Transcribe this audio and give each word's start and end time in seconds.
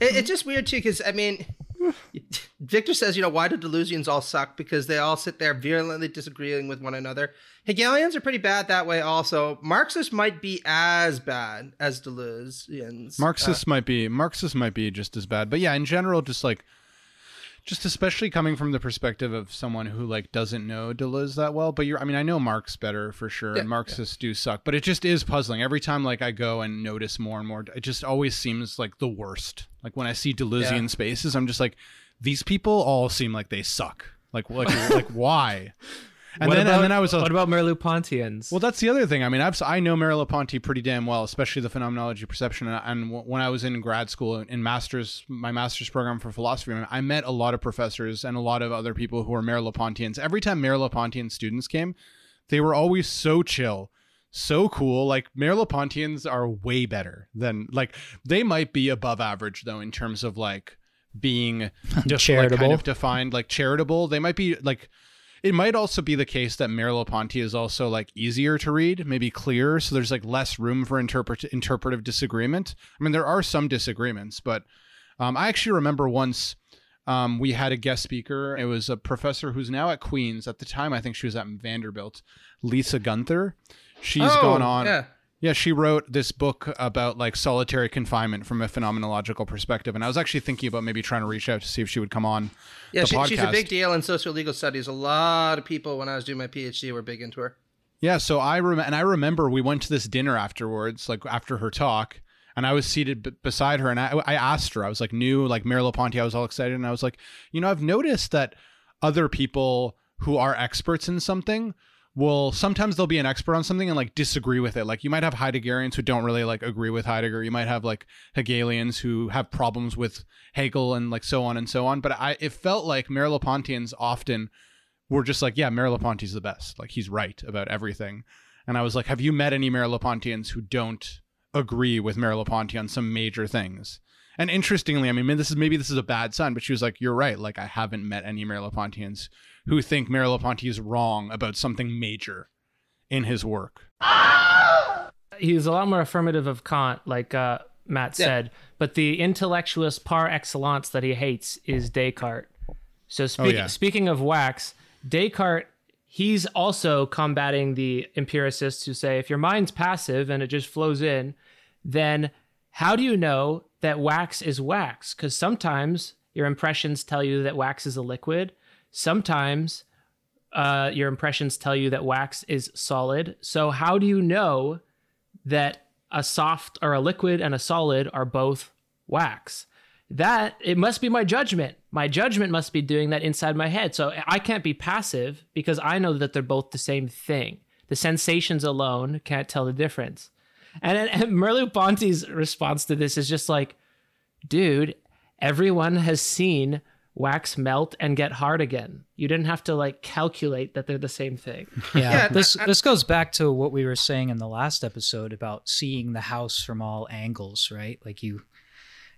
it, 0.00 0.16
it's 0.16 0.28
just 0.28 0.46
weird 0.46 0.66
too 0.66 0.76
because 0.76 1.02
I 1.04 1.12
mean, 1.12 1.44
Victor 2.60 2.94
says, 2.94 3.16
you 3.16 3.22
know, 3.22 3.28
why 3.28 3.48
do 3.48 3.56
Deleuzians 3.56 4.08
all 4.08 4.20
suck? 4.20 4.56
Because 4.56 4.86
they 4.86 4.98
all 4.98 5.16
sit 5.16 5.38
there 5.38 5.54
virulently 5.54 6.08
disagreeing 6.08 6.68
with 6.68 6.80
one 6.80 6.94
another. 6.94 7.32
Hegelians 7.64 8.16
are 8.16 8.20
pretty 8.20 8.38
bad 8.38 8.68
that 8.68 8.86
way. 8.86 9.00
Also, 9.00 9.58
Marxists 9.62 10.12
might 10.12 10.42
be 10.42 10.60
as 10.64 11.20
bad 11.20 11.72
as 11.78 12.00
Deleuzians. 12.00 13.18
Marxists 13.18 13.64
uh, 13.64 13.70
might 13.70 13.84
be 13.84 14.08
Marxists 14.08 14.54
might 14.54 14.74
be 14.74 14.90
just 14.90 15.16
as 15.16 15.26
bad, 15.26 15.50
but 15.50 15.60
yeah, 15.60 15.74
in 15.74 15.84
general, 15.84 16.22
just 16.22 16.42
like 16.42 16.64
just 17.68 17.84
especially 17.84 18.30
coming 18.30 18.56
from 18.56 18.72
the 18.72 18.80
perspective 18.80 19.34
of 19.34 19.52
someone 19.52 19.84
who 19.84 20.06
like 20.06 20.32
doesn't 20.32 20.66
know 20.66 20.94
Deleuze 20.94 21.36
that 21.36 21.52
well. 21.52 21.70
But 21.70 21.84
you're, 21.84 22.00
I 22.00 22.04
mean, 22.04 22.16
I 22.16 22.22
know 22.22 22.40
Marx 22.40 22.76
better 22.76 23.12
for 23.12 23.28
sure, 23.28 23.54
yeah, 23.54 23.60
and 23.60 23.68
Marxists 23.68 24.16
yeah. 24.18 24.28
do 24.28 24.34
suck. 24.34 24.62
But 24.64 24.74
it 24.74 24.82
just 24.82 25.04
is 25.04 25.22
puzzling 25.22 25.62
every 25.62 25.78
time. 25.78 26.02
Like 26.02 26.22
I 26.22 26.30
go 26.30 26.62
and 26.62 26.82
notice 26.82 27.18
more 27.18 27.38
and 27.38 27.46
more, 27.46 27.66
it 27.76 27.82
just 27.82 28.04
always 28.04 28.34
seems 28.34 28.78
like 28.78 28.96
the 28.98 29.08
worst. 29.08 29.66
Like 29.84 29.98
when 29.98 30.06
I 30.06 30.14
see 30.14 30.32
Deleuzian 30.32 30.80
yeah. 30.82 30.86
spaces, 30.86 31.36
I'm 31.36 31.46
just 31.46 31.60
like, 31.60 31.76
these 32.18 32.42
people 32.42 32.72
all 32.72 33.10
seem 33.10 33.34
like 33.34 33.50
they 33.50 33.62
suck. 33.62 34.06
Like 34.32 34.48
like 34.48 34.90
like 34.90 35.08
why? 35.12 35.74
And 36.40 36.48
what 36.48 36.56
then, 36.56 36.66
about, 36.66 36.76
and 36.76 36.84
then 36.84 36.92
I 36.92 37.00
was 37.00 37.12
what 37.12 37.30
about 37.30 37.48
Merleau-Pontians? 37.48 38.52
Well, 38.52 38.60
that's 38.60 38.80
the 38.80 38.88
other 38.88 39.06
thing. 39.06 39.24
I 39.24 39.28
mean, 39.28 39.40
I've, 39.40 39.60
I 39.62 39.80
know 39.80 39.96
Merleau-Ponty 39.96 40.58
pretty 40.58 40.82
damn 40.82 41.06
well, 41.06 41.24
especially 41.24 41.62
the 41.62 41.70
phenomenology 41.70 42.22
of 42.22 42.28
perception. 42.28 42.68
And, 42.68 42.80
and 42.84 43.26
when 43.26 43.42
I 43.42 43.48
was 43.48 43.64
in 43.64 43.80
grad 43.80 44.10
school 44.10 44.40
in 44.40 44.62
masters, 44.62 45.24
my 45.28 45.50
master's 45.52 45.88
program 45.88 46.18
for 46.18 46.30
philosophy, 46.30 46.74
I 46.90 47.00
met 47.00 47.24
a 47.24 47.30
lot 47.30 47.54
of 47.54 47.60
professors 47.60 48.24
and 48.24 48.36
a 48.36 48.40
lot 48.40 48.62
of 48.62 48.72
other 48.72 48.94
people 48.94 49.24
who 49.24 49.32
were 49.32 49.42
Merleau-Pontians. 49.42 50.18
Every 50.18 50.40
time 50.40 50.62
Merleau-Pontian 50.62 51.30
students 51.30 51.66
came, 51.66 51.94
they 52.48 52.60
were 52.60 52.74
always 52.74 53.08
so 53.08 53.42
chill 53.42 53.90
so 54.30 54.68
cool. 54.68 55.06
Like 55.06 55.28
Merleau-Pontians 55.34 56.26
are 56.26 56.48
way 56.48 56.86
better 56.86 57.28
than 57.34 57.66
like 57.72 57.94
they 58.24 58.42
might 58.42 58.72
be 58.72 58.88
above 58.88 59.20
average 59.20 59.62
though 59.62 59.80
in 59.80 59.90
terms 59.90 60.24
of 60.24 60.36
like 60.36 60.76
being 61.18 61.70
just 62.06 62.24
charitable. 62.24 62.56
Like, 62.56 62.60
kind 62.60 62.72
of 62.72 62.82
defined 62.82 63.32
like 63.32 63.48
charitable. 63.48 64.08
They 64.08 64.18
might 64.18 64.36
be 64.36 64.56
like 64.56 64.88
it 65.42 65.54
might 65.54 65.74
also 65.74 66.02
be 66.02 66.14
the 66.14 66.24
case 66.24 66.56
that 66.56 66.70
Merleau-Ponty 66.70 67.40
is 67.40 67.54
also 67.54 67.88
like 67.88 68.10
easier 68.14 68.58
to 68.58 68.72
read, 68.72 69.06
maybe 69.06 69.30
clearer, 69.30 69.80
so 69.80 69.94
there's 69.94 70.10
like 70.10 70.24
less 70.24 70.58
room 70.58 70.84
for 70.84 70.98
interpret- 70.98 71.44
interpretive 71.44 72.04
disagreement. 72.04 72.74
I 73.00 73.04
mean, 73.04 73.12
there 73.12 73.26
are 73.26 73.42
some 73.42 73.68
disagreements, 73.68 74.40
but 74.40 74.64
um, 75.18 75.36
I 75.36 75.48
actually 75.48 75.72
remember 75.72 76.08
once 76.08 76.56
um, 77.06 77.38
we 77.38 77.52
had 77.52 77.72
a 77.72 77.76
guest 77.76 78.02
speaker. 78.02 78.56
It 78.56 78.66
was 78.66 78.90
a 78.90 78.96
professor 78.96 79.52
who's 79.52 79.70
now 79.70 79.90
at 79.90 80.00
Queens. 80.00 80.46
At 80.46 80.58
the 80.58 80.66
time, 80.66 80.92
I 80.92 81.00
think 81.00 81.16
she 81.16 81.26
was 81.26 81.36
at 81.36 81.46
Vanderbilt. 81.46 82.22
Lisa 82.62 83.00
Guenther. 83.00 83.54
She's 84.00 84.22
oh, 84.30 84.42
gone 84.42 84.62
on. 84.62 84.86
Yeah. 84.86 85.04
Yeah, 85.40 85.52
she 85.52 85.70
wrote 85.70 86.12
this 86.12 86.32
book 86.32 86.74
about 86.80 87.16
like 87.16 87.36
solitary 87.36 87.88
confinement 87.88 88.44
from 88.44 88.60
a 88.60 88.66
phenomenological 88.66 89.46
perspective, 89.46 89.94
and 89.94 90.02
I 90.02 90.08
was 90.08 90.16
actually 90.16 90.40
thinking 90.40 90.66
about 90.66 90.82
maybe 90.82 91.00
trying 91.00 91.20
to 91.20 91.28
reach 91.28 91.48
out 91.48 91.62
to 91.62 91.68
see 91.68 91.80
if 91.80 91.88
she 91.88 92.00
would 92.00 92.10
come 92.10 92.26
on. 92.26 92.50
Yeah, 92.92 93.04
she, 93.04 93.22
she's 93.26 93.38
a 93.38 93.50
big 93.50 93.68
deal 93.68 93.92
in 93.92 94.02
social 94.02 94.32
legal 94.32 94.52
studies. 94.52 94.88
A 94.88 94.92
lot 94.92 95.58
of 95.58 95.64
people, 95.64 95.96
when 95.96 96.08
I 96.08 96.16
was 96.16 96.24
doing 96.24 96.38
my 96.38 96.48
PhD, 96.48 96.92
were 96.92 97.02
big 97.02 97.22
into 97.22 97.40
her. 97.40 97.56
Yeah, 98.00 98.18
so 98.18 98.40
I 98.40 98.56
remember, 98.58 98.82
and 98.82 98.94
I 98.94 99.00
remember 99.00 99.48
we 99.48 99.60
went 99.60 99.82
to 99.82 99.88
this 99.88 100.04
dinner 100.08 100.36
afterwards, 100.36 101.08
like 101.08 101.24
after 101.26 101.58
her 101.58 101.70
talk, 101.70 102.20
and 102.56 102.66
I 102.66 102.72
was 102.72 102.86
seated 102.86 103.22
b- 103.22 103.32
beside 103.42 103.78
her, 103.80 103.90
and 103.90 104.00
I, 104.00 104.20
I 104.24 104.34
asked 104.34 104.74
her, 104.74 104.84
I 104.84 104.88
was 104.88 105.00
like 105.00 105.12
new, 105.12 105.46
like 105.46 105.64
Merleau-Ponty, 105.64 106.18
I 106.18 106.24
was 106.24 106.34
all 106.34 106.44
excited, 106.44 106.74
and 106.74 106.86
I 106.86 106.90
was 106.90 107.02
like, 107.02 107.18
you 107.52 107.60
know, 107.60 107.70
I've 107.70 107.82
noticed 107.82 108.32
that 108.32 108.54
other 109.02 109.28
people 109.28 109.96
who 110.18 110.36
are 110.36 110.54
experts 110.54 111.08
in 111.08 111.20
something 111.20 111.74
will 112.18 112.50
sometimes 112.50 112.96
they'll 112.96 113.06
be 113.06 113.20
an 113.20 113.26
expert 113.26 113.54
on 113.54 113.62
something 113.62 113.88
and 113.88 113.96
like 113.96 114.12
disagree 114.16 114.58
with 114.58 114.76
it. 114.76 114.86
Like 114.86 115.04
you 115.04 115.08
might 115.08 115.22
have 115.22 115.34
Heideggerians 115.34 115.94
who 115.94 116.02
don't 116.02 116.24
really 116.24 116.42
like 116.42 116.64
agree 116.64 116.90
with 116.90 117.06
Heidegger. 117.06 117.44
You 117.44 117.52
might 117.52 117.68
have 117.68 117.84
like 117.84 118.06
Hegelians 118.34 118.98
who 118.98 119.28
have 119.28 119.52
problems 119.52 119.96
with 119.96 120.24
Hegel 120.54 120.94
and 120.94 121.10
like 121.10 121.22
so 121.22 121.44
on 121.44 121.56
and 121.56 121.70
so 121.70 121.86
on. 121.86 122.00
But 122.00 122.12
I 122.12 122.36
it 122.40 122.52
felt 122.52 122.84
like 122.84 123.06
Merleau-Pontians 123.06 123.94
often 124.00 124.50
were 125.08 125.22
just 125.22 125.42
like, 125.42 125.56
yeah, 125.56 125.70
Merleau-Ponty's 125.70 126.32
the 126.32 126.40
best. 126.40 126.76
Like 126.80 126.90
he's 126.90 127.08
right 127.08 127.40
about 127.46 127.68
everything. 127.68 128.24
And 128.66 128.76
I 128.76 128.82
was 128.82 128.96
like, 128.96 129.06
have 129.06 129.20
you 129.20 129.32
met 129.32 129.52
any 129.52 129.70
Merleau-Pontians 129.70 130.50
who 130.50 130.60
don't 130.60 131.20
agree 131.54 132.00
with 132.00 132.16
Merleau-Ponty 132.16 132.76
on 132.76 132.88
some 132.88 133.12
major 133.12 133.46
things? 133.46 134.00
And 134.36 134.50
interestingly, 134.50 135.08
I 135.08 135.12
mean, 135.12 135.36
this 135.36 135.50
is 135.50 135.56
maybe 135.56 135.76
this 135.76 135.90
is 135.90 135.96
a 135.96 136.02
bad 136.02 136.34
sign, 136.34 136.54
but 136.54 136.62
she 136.62 136.72
was 136.72 136.82
like, 136.82 137.00
"You're 137.00 137.14
right. 137.14 137.36
Like, 137.36 137.58
I 137.58 137.66
haven't 137.66 138.08
met 138.08 138.24
any 138.24 138.44
Merleau-Pontians 138.44 139.30
who 139.68 139.82
think 139.82 140.08
Merleau-Ponty 140.08 140.68
is 140.68 140.80
wrong 140.80 141.30
about 141.30 141.56
something 141.56 141.98
major 141.98 142.48
in 143.10 143.24
his 143.24 143.44
work." 143.44 143.86
He's 145.38 145.66
a 145.66 145.72
lot 145.72 145.88
more 145.88 146.00
affirmative 146.00 146.46
of 146.46 146.64
Kant, 146.64 147.00
like 147.06 147.32
uh, 147.34 147.60
Matt 147.86 148.16
said, 148.16 148.46
yeah. 148.46 148.50
but 148.78 148.94
the 148.94 149.20
intellectualist 149.20 150.04
par 150.04 150.28
excellence 150.28 150.88
that 150.88 151.04
he 151.04 151.14
hates 151.14 151.58
is 151.64 151.90
Descartes. 151.90 152.48
So, 153.06 153.26
speak- 153.26 153.46
oh, 153.46 153.50
yeah. 153.50 153.66
speaking 153.68 154.08
of 154.08 154.20
wax, 154.20 154.74
Descartes 155.08 155.68
he's 156.08 156.46
also 156.46 157.06
combating 157.06 157.74
the 157.74 158.06
empiricists 158.16 158.86
who 158.86 158.94
say 158.94 159.18
if 159.18 159.28
your 159.30 159.38
mind's 159.38 159.70
passive 159.70 160.30
and 160.30 160.42
it 160.42 160.48
just 160.48 160.66
flows 160.66 161.02
in, 161.02 161.34
then 161.84 162.30
how 162.72 162.96
do 162.96 163.02
you 163.02 163.16
know 163.16 163.64
that 163.82 164.00
wax 164.00 164.42
is 164.42 164.60
wax? 164.60 165.14
Because 165.14 165.36
sometimes 165.36 166.14
your 166.32 166.46
impressions 166.46 167.04
tell 167.04 167.22
you 167.22 167.42
that 167.42 167.56
wax 167.56 167.86
is 167.86 167.96
a 167.96 168.02
liquid. 168.02 168.52
Sometimes 168.98 169.84
uh, 170.52 170.90
your 170.92 171.06
impressions 171.06 171.56
tell 171.56 171.76
you 171.76 171.90
that 171.90 172.04
wax 172.04 172.42
is 172.48 172.68
solid. 172.74 173.36
So, 173.40 173.70
how 173.70 173.96
do 173.96 174.06
you 174.06 174.20
know 174.20 174.80
that 175.44 175.86
a 176.10 176.24
soft 176.24 176.80
or 176.82 176.94
a 176.94 177.00
liquid 177.00 177.40
and 177.40 177.54
a 177.54 177.60
solid 177.60 178.10
are 178.12 178.24
both 178.24 178.72
wax? 179.06 179.66
That 180.10 180.56
it 180.60 180.76
must 180.76 181.00
be 181.00 181.08
my 181.08 181.22
judgment. 181.22 181.76
My 181.92 182.08
judgment 182.08 182.50
must 182.50 182.72
be 182.72 182.82
doing 182.82 183.10
that 183.10 183.22
inside 183.22 183.54
my 183.54 183.68
head. 183.68 183.94
So, 183.94 184.12
I 184.26 184.40
can't 184.40 184.64
be 184.64 184.74
passive 184.74 185.44
because 185.54 185.78
I 185.80 186.00
know 186.00 186.14
that 186.14 186.32
they're 186.32 186.42
both 186.42 186.72
the 186.72 186.76
same 186.78 187.06
thing. 187.06 187.58
The 187.86 187.94
sensations 187.94 188.64
alone 188.64 189.20
can't 189.22 189.48
tell 189.48 189.64
the 189.64 189.72
difference. 189.72 190.30
And, 190.82 191.08
and 191.08 191.34
Merleau-Ponty's 191.34 192.28
response 192.28 192.84
to 192.86 192.96
this 192.96 193.16
is 193.16 193.28
just 193.28 193.48
like, 193.48 193.76
dude, 194.44 194.96
everyone 195.40 195.94
has 195.94 196.20
seen 196.20 196.80
wax 197.18 197.58
melt 197.58 197.94
and 197.98 198.16
get 198.16 198.32
hard 198.32 198.60
again. 198.60 199.04
You 199.16 199.28
didn't 199.28 199.46
have 199.46 199.64
to 199.64 199.74
like 199.74 200.02
calculate 200.02 200.74
that 200.74 200.86
they're 200.86 200.98
the 200.98 201.08
same 201.08 201.36
thing. 201.36 201.66
Yeah. 201.94 202.10
yeah 202.10 202.28
this 202.28 202.56
this 202.66 202.80
goes 202.80 203.02
back 203.02 203.32
to 203.32 203.50
what 203.50 203.72
we 203.72 203.84
were 203.84 203.96
saying 203.96 204.28
in 204.28 204.38
the 204.38 204.48
last 204.48 204.84
episode 204.84 205.32
about 205.32 205.68
seeing 205.68 206.12
the 206.12 206.20
house 206.20 206.62
from 206.62 206.80
all 206.80 207.08
angles, 207.10 207.70
right? 207.72 207.98
Like 208.04 208.22
you 208.22 208.42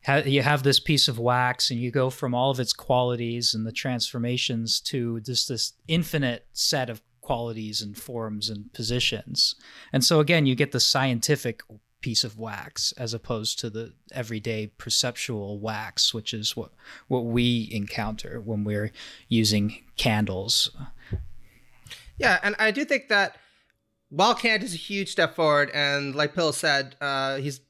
have 0.02 0.26
you 0.26 0.42
have 0.42 0.62
this 0.62 0.80
piece 0.80 1.08
of 1.08 1.18
wax 1.18 1.70
and 1.70 1.78
you 1.78 1.90
go 1.90 2.08
from 2.10 2.34
all 2.34 2.50
of 2.50 2.60
its 2.60 2.72
qualities 2.72 3.54
and 3.54 3.66
the 3.66 3.72
transformations 3.72 4.80
to 4.80 5.20
just 5.20 5.48
this 5.48 5.74
infinite 5.88 6.46
set 6.52 6.88
of 6.88 7.02
qualities 7.20 7.82
and 7.82 7.96
forms 7.96 8.48
and 8.48 8.72
positions. 8.72 9.54
And 9.92 10.04
so 10.04 10.20
again, 10.20 10.46
you 10.46 10.54
get 10.54 10.72
the 10.72 10.80
scientific 10.80 11.62
piece 12.00 12.24
of 12.24 12.38
wax 12.38 12.92
as 12.92 13.14
opposed 13.14 13.58
to 13.58 13.70
the 13.70 13.92
everyday 14.12 14.68
perceptual 14.78 15.58
wax, 15.58 16.14
which 16.14 16.32
is 16.32 16.56
what 16.56 16.72
what 17.08 17.24
we 17.24 17.68
encounter 17.72 18.40
when 18.40 18.64
we're 18.64 18.92
using 19.28 19.82
candles. 19.96 20.70
Yeah, 22.18 22.38
and 22.42 22.54
I 22.58 22.70
do 22.70 22.84
think 22.84 23.08
that 23.08 23.36
while 24.10 24.34
Kant 24.34 24.62
is 24.62 24.74
a 24.74 24.78
huge 24.78 25.10
step 25.10 25.34
forward, 25.34 25.70
and 25.72 26.14
like 26.14 26.34
Pill 26.34 26.52
said, 26.52 26.96
uh, 27.00 27.36
he's 27.36 27.60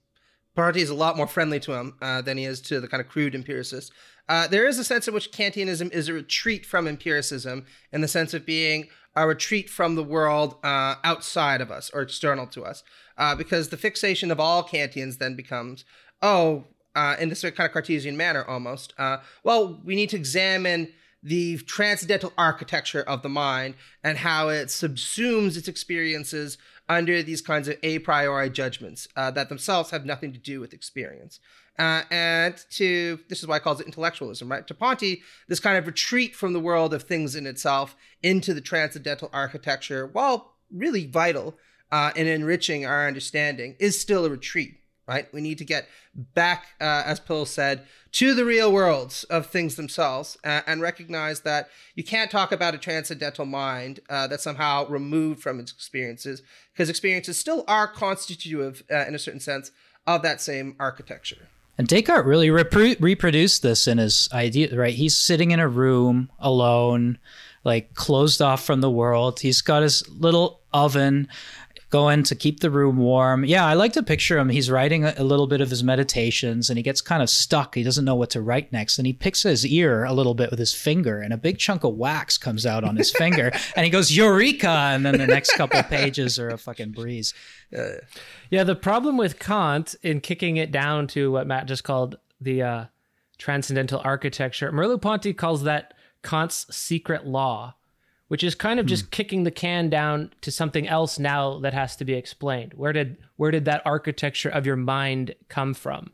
Party 0.56 0.80
is 0.80 0.90
a 0.90 0.94
lot 0.94 1.16
more 1.16 1.28
friendly 1.28 1.60
to 1.60 1.72
him 1.72 1.94
uh, 2.02 2.22
than 2.22 2.36
he 2.36 2.44
is 2.44 2.60
to 2.62 2.80
the 2.80 2.88
kind 2.88 3.00
of 3.00 3.08
crude 3.08 3.34
empiricist. 3.34 3.92
Uh, 4.28 4.46
there 4.46 4.66
is 4.66 4.78
a 4.78 4.84
sense 4.84 5.08
in 5.08 5.14
which 5.14 5.32
Kantianism 5.32 5.92
is 5.92 6.08
a 6.08 6.12
retreat 6.12 6.66
from 6.66 6.86
empiricism 6.86 7.66
in 7.92 8.00
the 8.00 8.08
sense 8.08 8.34
of 8.34 8.44
being 8.44 8.88
a 9.16 9.26
retreat 9.26 9.68
from 9.68 9.94
the 9.94 10.02
world 10.02 10.56
uh, 10.62 10.96
outside 11.04 11.60
of 11.60 11.70
us 11.70 11.90
or 11.92 12.02
external 12.02 12.46
to 12.48 12.64
us. 12.64 12.82
Uh, 13.18 13.34
because 13.34 13.68
the 13.68 13.76
fixation 13.76 14.30
of 14.30 14.40
all 14.40 14.62
Kantians 14.64 15.18
then 15.18 15.34
becomes, 15.34 15.84
oh, 16.22 16.64
uh, 16.94 17.16
in 17.20 17.28
this 17.28 17.42
kind 17.42 17.60
of 17.60 17.72
Cartesian 17.72 18.16
manner 18.16 18.44
almost, 18.44 18.94
uh, 18.98 19.18
well, 19.44 19.80
we 19.84 19.94
need 19.94 20.10
to 20.10 20.16
examine 20.16 20.92
the 21.22 21.58
transcendental 21.58 22.32
architecture 22.38 23.02
of 23.02 23.22
the 23.22 23.28
mind 23.28 23.74
and 24.02 24.18
how 24.18 24.48
it 24.48 24.68
subsumes 24.68 25.56
its 25.56 25.68
experiences 25.68 26.56
under 26.88 27.22
these 27.22 27.42
kinds 27.42 27.68
of 27.68 27.76
a 27.82 27.98
priori 28.00 28.50
judgments 28.50 29.06
uh, 29.16 29.30
that 29.30 29.48
themselves 29.48 29.90
have 29.90 30.04
nothing 30.04 30.32
to 30.32 30.38
do 30.38 30.60
with 30.60 30.72
experience. 30.72 31.38
Uh, 31.80 32.02
and 32.10 32.54
to 32.68 33.18
this 33.30 33.40
is 33.40 33.46
why 33.46 33.56
I 33.56 33.58
calls 33.58 33.80
it 33.80 33.86
intellectualism, 33.86 34.50
right? 34.50 34.66
To 34.66 34.74
Ponty, 34.74 35.22
this 35.48 35.60
kind 35.60 35.78
of 35.78 35.86
retreat 35.86 36.36
from 36.36 36.52
the 36.52 36.60
world 36.60 36.92
of 36.92 37.04
things 37.04 37.34
in 37.34 37.46
itself 37.46 37.96
into 38.22 38.52
the 38.52 38.60
transcendental 38.60 39.30
architecture, 39.32 40.06
while 40.06 40.36
really 40.70 41.06
vital 41.06 41.56
uh, 41.90 42.10
in 42.14 42.26
enriching 42.26 42.84
our 42.84 43.08
understanding, 43.08 43.76
is 43.78 43.98
still 43.98 44.26
a 44.26 44.30
retreat, 44.30 44.72
right? 45.08 45.32
We 45.32 45.40
need 45.40 45.56
to 45.56 45.64
get 45.64 45.88
back, 46.14 46.66
uh, 46.82 47.02
as 47.06 47.18
Pill 47.18 47.46
said, 47.46 47.86
to 48.12 48.34
the 48.34 48.44
real 48.44 48.70
worlds 48.70 49.24
of 49.36 49.46
things 49.46 49.76
themselves 49.76 50.36
uh, 50.44 50.60
and 50.66 50.82
recognize 50.82 51.40
that 51.40 51.70
you 51.94 52.04
can't 52.04 52.30
talk 52.30 52.52
about 52.52 52.74
a 52.74 52.78
transcendental 52.78 53.46
mind 53.46 54.00
uh, 54.10 54.26
that's 54.26 54.44
somehow 54.44 54.86
removed 54.88 55.40
from 55.40 55.58
its 55.58 55.72
experiences, 55.72 56.42
because 56.74 56.90
experiences 56.90 57.38
still 57.38 57.64
are 57.66 57.88
constitutive, 57.88 58.82
uh, 58.92 59.06
in 59.08 59.14
a 59.14 59.18
certain 59.18 59.40
sense, 59.40 59.70
of 60.06 60.20
that 60.20 60.42
same 60.42 60.76
architecture. 60.78 61.48
And 61.80 61.88
Descartes 61.88 62.26
really 62.26 62.48
repro- 62.48 63.00
reproduced 63.00 63.62
this 63.62 63.88
in 63.88 63.96
his 63.96 64.28
idea, 64.34 64.76
right? 64.76 64.92
He's 64.92 65.16
sitting 65.16 65.50
in 65.50 65.60
a 65.60 65.66
room 65.66 66.30
alone, 66.38 67.16
like 67.64 67.94
closed 67.94 68.42
off 68.42 68.62
from 68.62 68.82
the 68.82 68.90
world. 68.90 69.40
He's 69.40 69.62
got 69.62 69.80
his 69.80 70.06
little 70.10 70.60
oven 70.74 71.26
going 71.90 72.22
to 72.22 72.36
keep 72.36 72.60
the 72.60 72.70
room 72.70 72.96
warm. 72.96 73.44
Yeah, 73.44 73.66
I 73.66 73.74
like 73.74 73.92
to 73.94 74.02
picture 74.02 74.38
him. 74.38 74.48
He's 74.48 74.70
writing 74.70 75.04
a, 75.04 75.12
a, 75.18 75.24
little 75.24 75.48
bit 75.48 75.60
of 75.60 75.70
his 75.70 75.82
meditations 75.82 76.70
and 76.70 76.78
he 76.78 76.84
gets 76.84 77.00
kind 77.00 77.20
of 77.20 77.28
stuck. 77.28 77.74
He 77.74 77.82
doesn't 77.82 78.04
know 78.04 78.14
what 78.14 78.30
to 78.30 78.40
write 78.40 78.72
next. 78.72 78.98
And 78.98 79.06
he 79.06 79.12
picks 79.12 79.42
his 79.42 79.66
ear 79.66 80.04
a 80.04 80.12
little 80.12 80.34
bit 80.34 80.50
with 80.50 80.60
his 80.60 80.72
finger 80.72 81.20
and 81.20 81.32
a 81.32 81.36
big 81.36 81.58
chunk 81.58 81.82
of 81.82 81.94
wax 81.94 82.38
comes 82.38 82.64
out 82.64 82.84
on 82.84 82.96
his 82.96 83.10
finger 83.16 83.50
and 83.74 83.84
he 83.84 83.90
goes, 83.90 84.16
Eureka! 84.16 84.68
And 84.68 85.04
then 85.04 85.18
the 85.18 85.26
next 85.26 85.52
couple 85.56 85.82
pages 85.82 86.38
are 86.38 86.48
a 86.48 86.58
fucking 86.58 86.92
breeze. 86.92 87.34
Uh, 87.76 87.94
yeah, 88.50 88.62
the 88.62 88.76
problem 88.76 89.16
with 89.16 89.40
Kant 89.40 89.96
in 90.02 90.20
kicking 90.20 90.56
it 90.56 90.70
down 90.70 91.08
to 91.08 91.32
what 91.32 91.48
Matt 91.48 91.66
just 91.66 91.82
called 91.82 92.18
the 92.40 92.62
uh, 92.62 92.84
transcendental 93.36 94.00
architecture, 94.04 94.70
Merleau-Ponty 94.70 95.34
calls 95.34 95.64
that 95.64 95.94
Kant's 96.22 96.66
secret 96.74 97.26
law 97.26 97.74
which 98.30 98.44
is 98.44 98.54
kind 98.54 98.78
of 98.78 98.86
just 98.86 99.06
hmm. 99.06 99.10
kicking 99.10 99.42
the 99.42 99.50
can 99.50 99.90
down 99.90 100.30
to 100.40 100.52
something 100.52 100.86
else 100.86 101.18
now 101.18 101.58
that 101.58 101.74
has 101.74 101.96
to 101.96 102.04
be 102.04 102.14
explained. 102.14 102.72
Where 102.74 102.92
did 102.92 103.16
where 103.34 103.50
did 103.50 103.64
that 103.64 103.82
architecture 103.84 104.48
of 104.48 104.64
your 104.64 104.76
mind 104.76 105.34
come 105.48 105.74
from? 105.74 106.12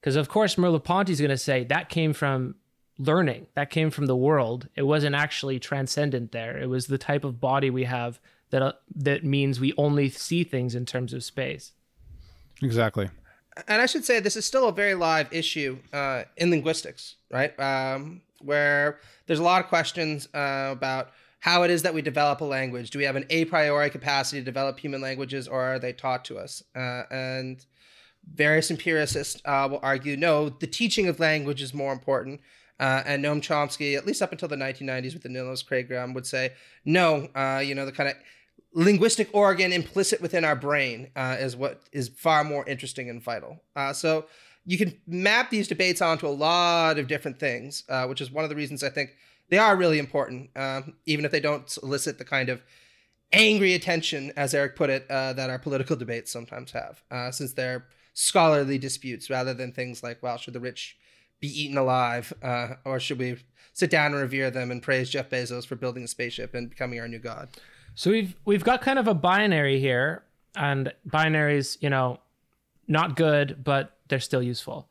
Because 0.00 0.16
of 0.16 0.30
course 0.30 0.54
Merleau-Ponty 0.54 1.12
is 1.12 1.20
going 1.20 1.28
to 1.28 1.36
say 1.36 1.64
that 1.64 1.90
came 1.90 2.14
from 2.14 2.54
learning, 2.98 3.46
that 3.56 3.68
came 3.68 3.90
from 3.90 4.06
the 4.06 4.16
world. 4.16 4.68
It 4.74 4.84
wasn't 4.84 5.14
actually 5.14 5.58
transcendent 5.58 6.32
there. 6.32 6.56
It 6.56 6.70
was 6.70 6.86
the 6.86 6.96
type 6.96 7.24
of 7.24 7.42
body 7.42 7.68
we 7.68 7.84
have 7.84 8.20
that 8.48 8.62
uh, 8.62 8.72
that 8.96 9.22
means 9.22 9.60
we 9.60 9.74
only 9.76 10.08
see 10.08 10.44
things 10.44 10.74
in 10.74 10.86
terms 10.86 11.12
of 11.12 11.22
space. 11.22 11.72
Exactly. 12.62 13.10
And 13.68 13.82
I 13.82 13.84
should 13.84 14.06
say 14.06 14.18
this 14.18 14.36
is 14.36 14.46
still 14.46 14.66
a 14.66 14.72
very 14.72 14.94
live 14.94 15.30
issue 15.30 15.76
uh, 15.92 16.22
in 16.38 16.50
linguistics, 16.50 17.16
right? 17.30 17.52
Um, 17.60 18.22
where 18.40 18.98
there's 19.26 19.40
a 19.40 19.42
lot 19.42 19.62
of 19.62 19.68
questions 19.68 20.26
uh, 20.32 20.70
about 20.72 21.10
how 21.40 21.62
it 21.62 21.70
is 21.70 21.82
that 21.82 21.94
we 21.94 22.02
develop 22.02 22.40
a 22.40 22.44
language. 22.44 22.90
Do 22.90 22.98
we 22.98 23.04
have 23.04 23.16
an 23.16 23.24
a 23.30 23.46
priori 23.46 23.90
capacity 23.90 24.40
to 24.40 24.44
develop 24.44 24.78
human 24.78 25.00
languages, 25.00 25.48
or 25.48 25.60
are 25.60 25.78
they 25.78 25.92
taught 25.92 26.24
to 26.26 26.38
us? 26.38 26.62
Uh, 26.76 27.02
and 27.10 27.64
various 28.34 28.70
empiricists 28.70 29.40
uh, 29.46 29.66
will 29.70 29.80
argue 29.82 30.16
no, 30.16 30.50
the 30.50 30.66
teaching 30.66 31.08
of 31.08 31.18
language 31.18 31.62
is 31.62 31.74
more 31.74 31.92
important. 31.92 32.40
Uh, 32.78 33.02
and 33.04 33.22
Noam 33.22 33.42
Chomsky, 33.42 33.96
at 33.96 34.06
least 34.06 34.22
up 34.22 34.32
until 34.32 34.48
the 34.48 34.56
1990s 34.56 35.12
with 35.12 35.22
the 35.22 35.28
Niels 35.28 35.62
Craigraham, 35.62 36.14
would 36.14 36.26
say 36.26 36.52
no. 36.84 37.28
Uh, 37.34 37.58
you 37.58 37.74
know, 37.74 37.84
the 37.84 37.92
kind 37.92 38.08
of 38.08 38.16
linguistic 38.72 39.28
organ 39.34 39.72
implicit 39.72 40.20
within 40.20 40.44
our 40.44 40.56
brain 40.56 41.10
uh, 41.16 41.36
is 41.38 41.56
what 41.56 41.82
is 41.92 42.08
far 42.08 42.44
more 42.44 42.66
interesting 42.66 43.10
and 43.10 43.22
vital. 43.22 43.62
Uh, 43.76 43.92
so 43.92 44.26
you 44.64 44.78
can 44.78 44.98
map 45.06 45.50
these 45.50 45.68
debates 45.68 46.00
onto 46.00 46.26
a 46.26 46.28
lot 46.28 46.98
of 46.98 47.06
different 47.06 47.38
things, 47.38 47.84
which 48.06 48.20
is 48.20 48.30
one 48.30 48.44
of 48.44 48.50
the 48.50 48.56
reasons 48.56 48.82
I 48.82 48.90
think 48.90 49.10
they 49.50 49.58
are 49.58 49.76
really 49.76 49.98
important, 49.98 50.50
um, 50.56 50.94
even 51.06 51.24
if 51.24 51.30
they 51.30 51.40
don't 51.40 51.76
elicit 51.82 52.18
the 52.18 52.24
kind 52.24 52.48
of 52.48 52.62
angry 53.32 53.74
attention, 53.74 54.32
as 54.36 54.54
Eric 54.54 54.74
put 54.74 54.90
it, 54.90 55.06
uh, 55.10 55.32
that 55.34 55.50
our 55.50 55.58
political 55.58 55.96
debates 55.96 56.32
sometimes 56.32 56.72
have, 56.72 57.02
uh, 57.10 57.30
since 57.30 57.52
they're 57.52 57.86
scholarly 58.14 58.78
disputes 58.78 59.30
rather 59.30 59.54
than 59.54 59.72
things 59.72 60.02
like, 60.02 60.22
well, 60.22 60.36
should 60.36 60.54
the 60.54 60.60
rich 60.60 60.96
be 61.40 61.48
eaten 61.48 61.78
alive, 61.78 62.32
uh, 62.42 62.74
or 62.84 62.98
should 62.98 63.18
we 63.18 63.36
sit 63.72 63.90
down 63.90 64.12
and 64.12 64.20
revere 64.20 64.50
them 64.50 64.70
and 64.70 64.82
praise 64.82 65.10
Jeff 65.10 65.30
Bezos 65.30 65.66
for 65.66 65.76
building 65.76 66.04
a 66.04 66.08
spaceship 66.08 66.54
and 66.54 66.70
becoming 66.70 66.98
our 66.98 67.08
new 67.08 67.18
god? 67.18 67.48
So 67.94 68.10
we've 68.10 68.36
we've 68.44 68.64
got 68.64 68.82
kind 68.82 68.98
of 68.98 69.08
a 69.08 69.14
binary 69.14 69.80
here, 69.80 70.22
and 70.56 70.92
binaries, 71.08 71.76
you 71.80 71.90
know, 71.90 72.20
not 72.88 73.16
good, 73.16 73.62
but 73.62 73.96
they're 74.08 74.20
still 74.20 74.42
useful. 74.42 74.88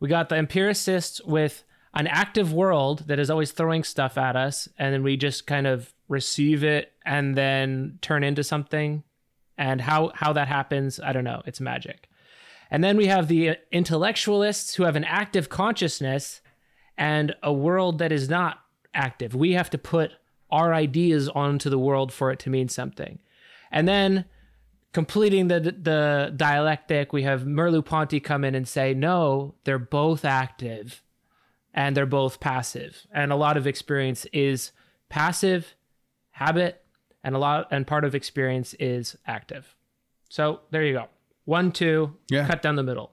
We 0.00 0.08
got 0.08 0.28
the 0.28 0.36
empiricists 0.36 1.20
with 1.22 1.64
an 1.98 2.06
active 2.06 2.52
world 2.52 3.08
that 3.08 3.18
is 3.18 3.28
always 3.28 3.50
throwing 3.50 3.82
stuff 3.82 4.16
at 4.16 4.36
us 4.36 4.68
and 4.78 4.94
then 4.94 5.02
we 5.02 5.16
just 5.16 5.48
kind 5.48 5.66
of 5.66 5.92
receive 6.08 6.62
it 6.62 6.92
and 7.04 7.36
then 7.36 7.98
turn 8.00 8.22
into 8.22 8.42
something. 8.44 9.02
And 9.58 9.80
how 9.80 10.12
how 10.14 10.32
that 10.34 10.46
happens 10.46 11.00
i 11.00 11.12
don't 11.12 11.24
know. 11.24 11.42
It's 11.44 11.60
magic. 11.60 12.08
And 12.70 12.84
then 12.84 12.96
we 12.96 13.06
have 13.06 13.26
the 13.26 13.56
intellectualists 13.72 14.76
who 14.76 14.84
have 14.84 14.94
an 14.94 15.04
active 15.04 15.48
consciousness 15.48 16.40
and 16.96 17.34
a 17.42 17.52
world 17.52 17.98
that 17.98 18.12
is 18.12 18.28
not 18.28 18.60
active. 18.94 19.34
We 19.34 19.52
have 19.52 19.70
to 19.70 19.78
put 19.78 20.12
our 20.50 20.72
ideas 20.72 21.28
onto 21.28 21.68
the 21.68 21.78
world 21.78 22.12
for 22.12 22.30
it 22.30 22.38
to 22.40 22.50
mean 22.50 22.68
something. 22.68 23.18
And 23.72 23.88
then 23.88 24.24
completing 24.92 25.48
the 25.48 25.58
the 25.60 26.32
dialectic 26.36 27.12
we 27.12 27.24
have 27.24 27.42
merleau-ponty 27.42 28.20
come 28.20 28.44
in 28.44 28.54
and 28.54 28.66
say 28.66 28.94
no 28.94 29.54
they're 29.64 29.78
both 29.78 30.24
active 30.24 31.02
and 31.74 31.96
they're 31.96 32.06
both 32.06 32.40
passive. 32.40 33.06
And 33.12 33.32
a 33.32 33.36
lot 33.36 33.56
of 33.56 33.66
experience 33.66 34.26
is 34.32 34.72
passive, 35.08 35.74
habit, 36.30 36.82
and 37.24 37.34
a 37.34 37.38
lot 37.38 37.68
and 37.70 37.86
part 37.86 38.04
of 38.04 38.14
experience 38.14 38.74
is 38.74 39.16
active. 39.26 39.74
So 40.28 40.60
there 40.70 40.84
you 40.84 40.92
go. 40.94 41.06
One, 41.44 41.72
two, 41.72 42.16
yeah. 42.30 42.46
cut 42.46 42.62
down 42.62 42.76
the 42.76 42.82
middle. 42.82 43.12